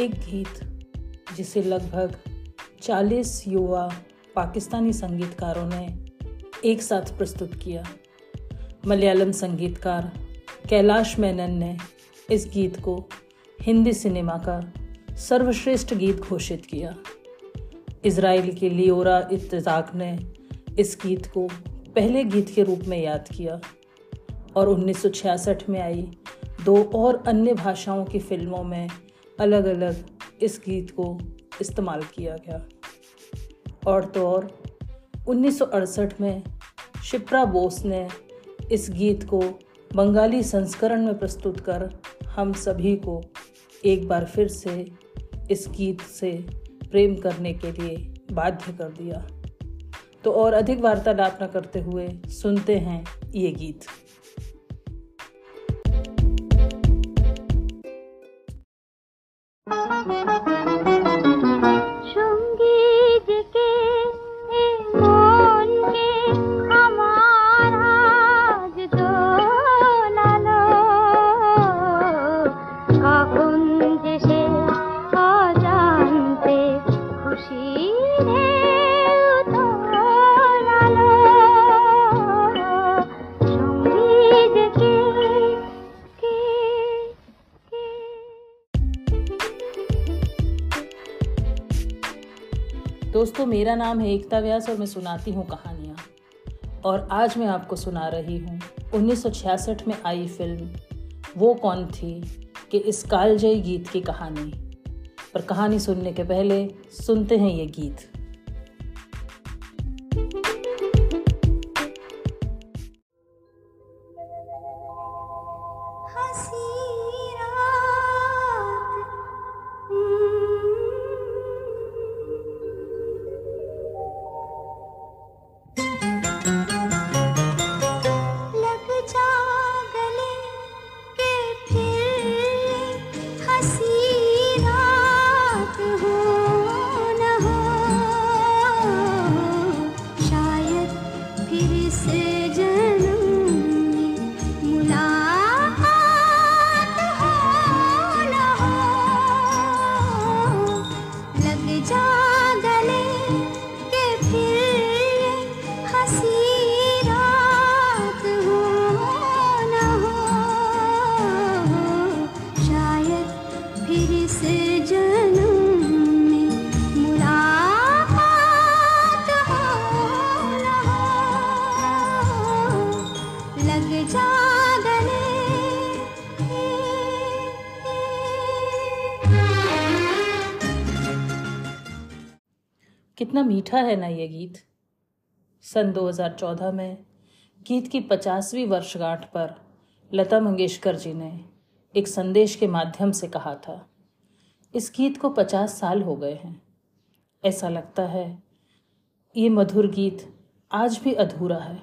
[0.00, 0.82] एक गीत
[1.36, 2.16] जिसे लगभग
[2.82, 3.94] 40 युवा
[4.34, 5.98] पाकिस्तानी संगीतकारों ने
[6.64, 7.84] एक साथ प्रस्तुत किया।
[8.86, 10.12] मलयालम संगीतकार
[10.68, 11.76] कैलाश मेनन ने
[12.30, 13.08] इस गीत को
[13.62, 14.72] हिंदी सिनेमा का
[15.16, 16.96] सर्वश्रेष्ठ गीत घोषित किया।
[18.04, 20.18] इसराइल के लियोरा इत्तेजाक ने
[20.78, 21.48] इस गीत को
[21.94, 23.60] पहले गीत के रूप में याद किया
[24.56, 26.08] और 1966 में आई
[26.64, 28.88] दो और अन्य भाषाओं की फ़िल्मों में
[29.40, 30.06] अलग अलग
[30.42, 31.18] इस गीत को
[31.60, 32.64] इस्तेमाल किया गया।
[33.86, 34.62] और तो और
[35.28, 36.42] 1968 में
[37.04, 38.08] शिप्रा बोस ने
[38.72, 39.40] इस गीत को
[39.94, 43.22] बंगाली संस्करण में प्रस्तुत कर हम सभी को
[43.84, 44.92] एक बार फिर से
[45.50, 46.32] इस गीत से
[46.90, 49.26] प्रेम करने के लिए बाध्य कर दिया।
[50.24, 53.80] तो और अधिक वार्तालाप न करते हुए सुनते हैं ये गीत।
[93.20, 95.96] दोस्तों, मेरा नाम है एकता व्यास और मैं सुनाती हूँ कहानियाँ।
[96.84, 98.60] और आज मैं आपको सुना रही हूँ
[98.94, 100.70] 1966 में आई फ़िल्म,
[101.36, 102.20] वो कौन थी
[102.70, 104.74] कि इस कालजयी गीत की कहानी।
[105.34, 106.74] पर कहानी सुनने के पहले
[107.06, 108.19] सुनते हैं ये गीत।
[183.30, 184.56] कितना मीठा है ना ये गीत।
[185.64, 187.04] सन 2014 में
[187.60, 189.54] गीत की पचासवीं वर्षगांठ पर
[190.12, 191.28] लता मंगेशकर जी ने
[191.94, 193.76] एक संदेश के माध्यम से कहा था,
[194.74, 196.62] इस गीत को पचास साल हो गए हैं।
[197.44, 198.42] ऐसा लगता है
[199.36, 200.26] ये मधुर गीत
[200.70, 201.80] आज भी अधूरा है।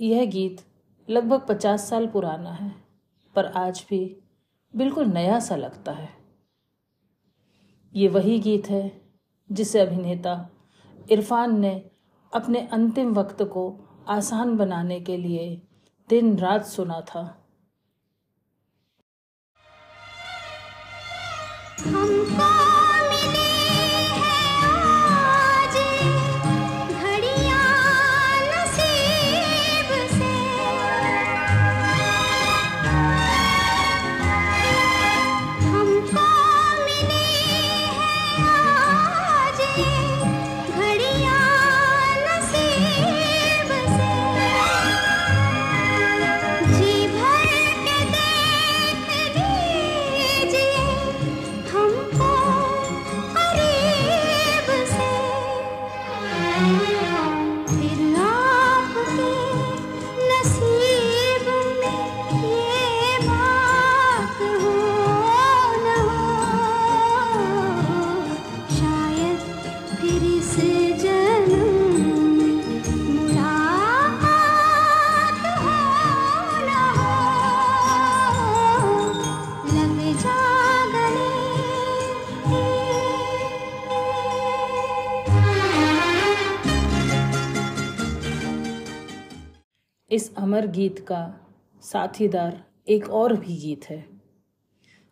[0.00, 0.62] यह गीत
[1.08, 2.72] लगभग पचास साल पुराना है,
[3.36, 4.00] पर आज भी
[4.74, 6.08] बिल्कुल नया सा लगता है।
[7.92, 9.07] ये वही गीत है
[9.52, 10.50] जिसे अभिनेता
[11.10, 11.90] इरफान ने
[12.34, 15.62] अपने अंतिम वक्त को आसान बनाने के लिए
[16.08, 17.44] दिन रात सुना था।
[21.86, 22.67] हमको
[90.18, 91.40] इस अमर गीत का
[91.80, 94.06] साथीदार एक और भी गीत है।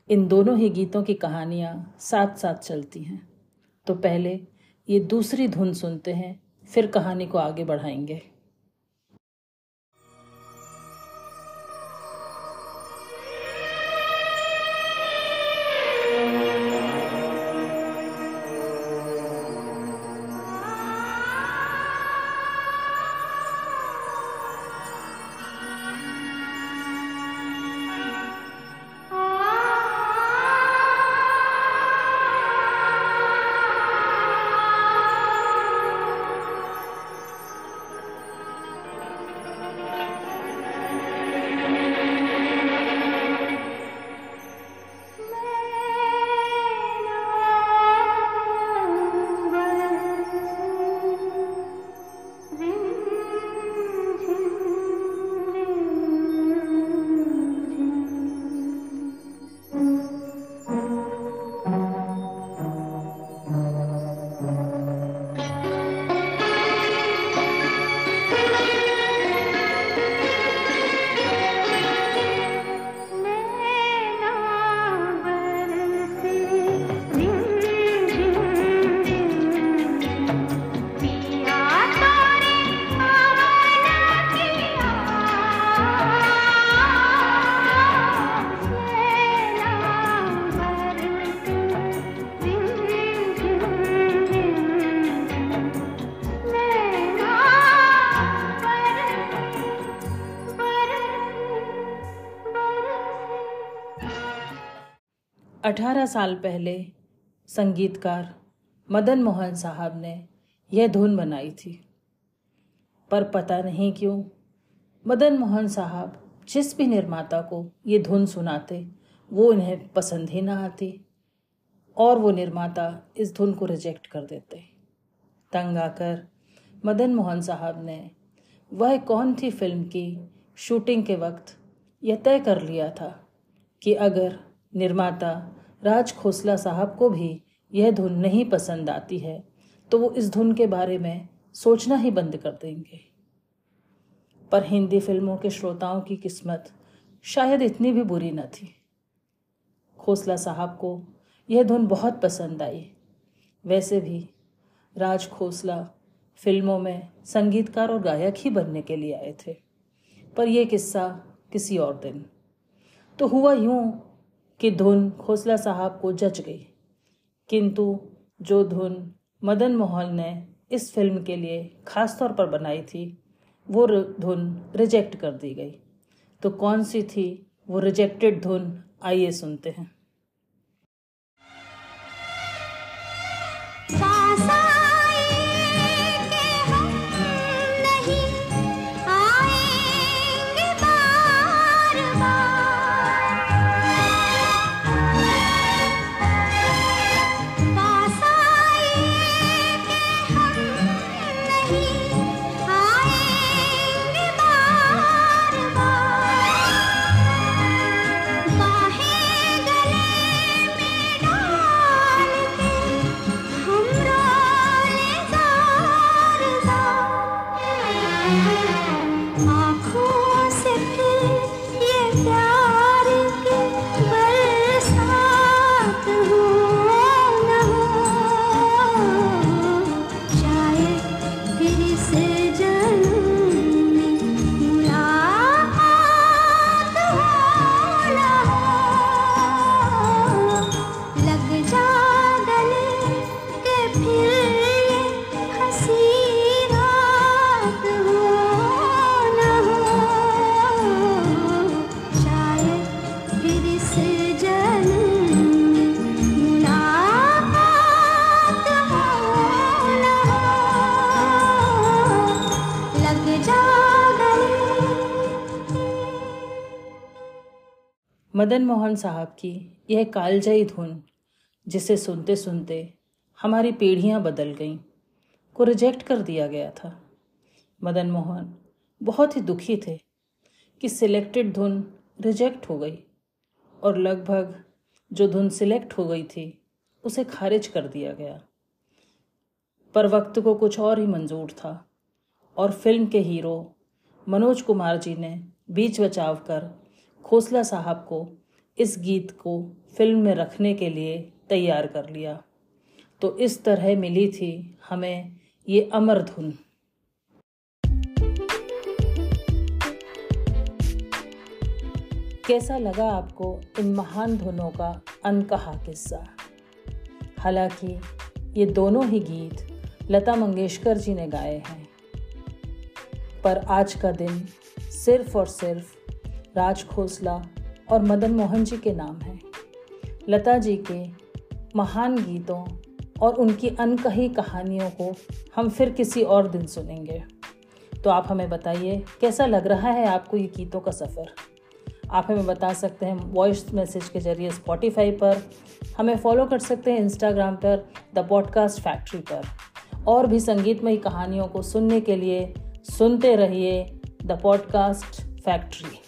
[0.08, 3.28] इन दोनों ही गीतों की कहानियाँ साथ साथ चलती हैं।
[3.86, 4.40] तो पहले
[4.88, 8.22] ये दूसरी धुन सुनते हैं, फिर कहानी को आगे बढ़ाएँगे।
[105.66, 106.92] अठारह साल पहले
[107.46, 108.34] संगीतकार
[108.90, 110.28] मदन मोहन साहब ने
[110.72, 111.88] यह धुन बनाई थी।
[113.10, 114.24] पर पता नहीं क्यों,
[115.06, 118.88] मदन मोहन साहब जिस भी निर्माता को ये धुन सुनाते,
[119.32, 121.06] वो इन्हें पसंद ही ना आती
[121.96, 124.64] और वो निर्माता इस धुन को रिजेक्ट कर देते।
[125.52, 126.28] तंग आकर
[126.86, 128.10] मदन मोहन साहब ने
[128.72, 131.56] वह कौन थी फ़िल्म की शूटिंग के वक्त
[132.04, 133.28] यह तय कर लिया था
[133.82, 134.45] कि अगर
[134.76, 137.42] निर्माता राज खोसला साहब को भी
[137.74, 139.48] यह धुन नहीं पसंद आती है।
[139.90, 143.00] तो वो इस धुन के बारे में सोचना ही बंद कर देंगे।
[144.52, 146.72] पर हिंदी फ़िल्मों के श्रोताओं की किस्मत
[147.22, 148.74] शायद इतनी भी बुरी न थी।
[149.98, 151.02] खोसला साहब को
[151.50, 152.92] यह धुन बहुत पसंद आई।
[153.66, 154.30] वैसे भी
[154.96, 155.88] राज खोसला
[156.36, 159.56] फ़िल्मों में संगीतकार और गायक ही बनने के लिए आए थे।
[160.36, 161.08] पर यह किस्सा
[161.52, 162.26] किसी और दिन।
[163.18, 164.05] तो हुआ यूँ
[164.60, 166.66] कि धुन खोसला साहब को जच गई।
[167.48, 168.00] किंतु
[168.42, 169.14] जो धुन
[169.44, 173.22] मदन मोहन ने इस फ़िल्म के लिए खास तौर पर बनाई थी,
[173.70, 173.86] वो
[174.20, 175.70] धुन रिजेक्ट कर दी गई।
[176.42, 179.95] तो कौन सी थी वो रिजेक्टेड धुन, आइए सुनते हैं।
[268.36, 271.02] मदन मोहन साहब की यह कालजयी धुन,
[271.68, 272.94] जिसे सुनते सुनते
[273.42, 274.78] हमारी पीढ़ियाँ बदल गईं,
[275.54, 277.02] को रिजेक्ट कर दिया गया था।
[277.84, 278.54] मदन मोहन
[279.02, 280.00] बहुत ही दुखी थे
[280.80, 282.98] कि सिलेक्टेड धुन रिजेक्ट हो गई
[283.82, 284.64] और लगभग
[285.12, 286.62] जो धुन सिलेक्ट हो गई थी,
[287.04, 288.40] उसे खारिज कर दिया गया।
[289.94, 291.90] पर वक्त को कुछ और ही मंजूर था
[292.56, 293.76] और फ़िल्म के हीरो
[294.28, 296.85] मनोज कुमार जी ने बीच बचाव कर
[297.26, 298.28] खोसला साहब को
[298.78, 302.42] इस गीत को फ़िल्म में रखने के लिए तैयार कर लिया।
[303.20, 305.36] तो इस तरह मिली थी हमें
[305.68, 306.58] ये अमर धुन।
[312.46, 316.26] कैसा लगा आपको इन महान धुनों का अनकहा किस्सा?
[317.38, 318.00] हालाँकि
[318.60, 321.88] ये दोनों ही गीत लता मंगेशकर जी ने गाए हैं।
[323.44, 324.48] पर आज का दिन
[324.80, 325.95] सिर्फ़ और सिर्फ़
[326.56, 327.42] राज खोसला
[327.92, 329.40] और मदन मोहन जी के नाम हैं।
[330.28, 331.04] लता जी के
[331.76, 332.64] महान गीतों
[333.20, 335.14] और उनकी अनकही कहानियों को
[335.56, 337.24] हम फिर किसी और दिन सुनेंगे।
[338.04, 341.34] तो आप हमें बताइए, कैसा लग रहा है आपको ये गीतों का सफ़र?
[342.10, 345.42] आप हमें बता सकते हैं वॉइस मैसेज के ज़रिए स्पॉटिफाई पर।
[345.98, 349.42] हमें फॉलो कर सकते हैं इंस्टाग्राम पर द पॉडकास्ट फैक्ट्री पर।
[350.08, 356.05] और भी संगीतमयी कहानियों को सुनने के लिए सुनते रहिए द पॉडकास्ट फैक्ट्री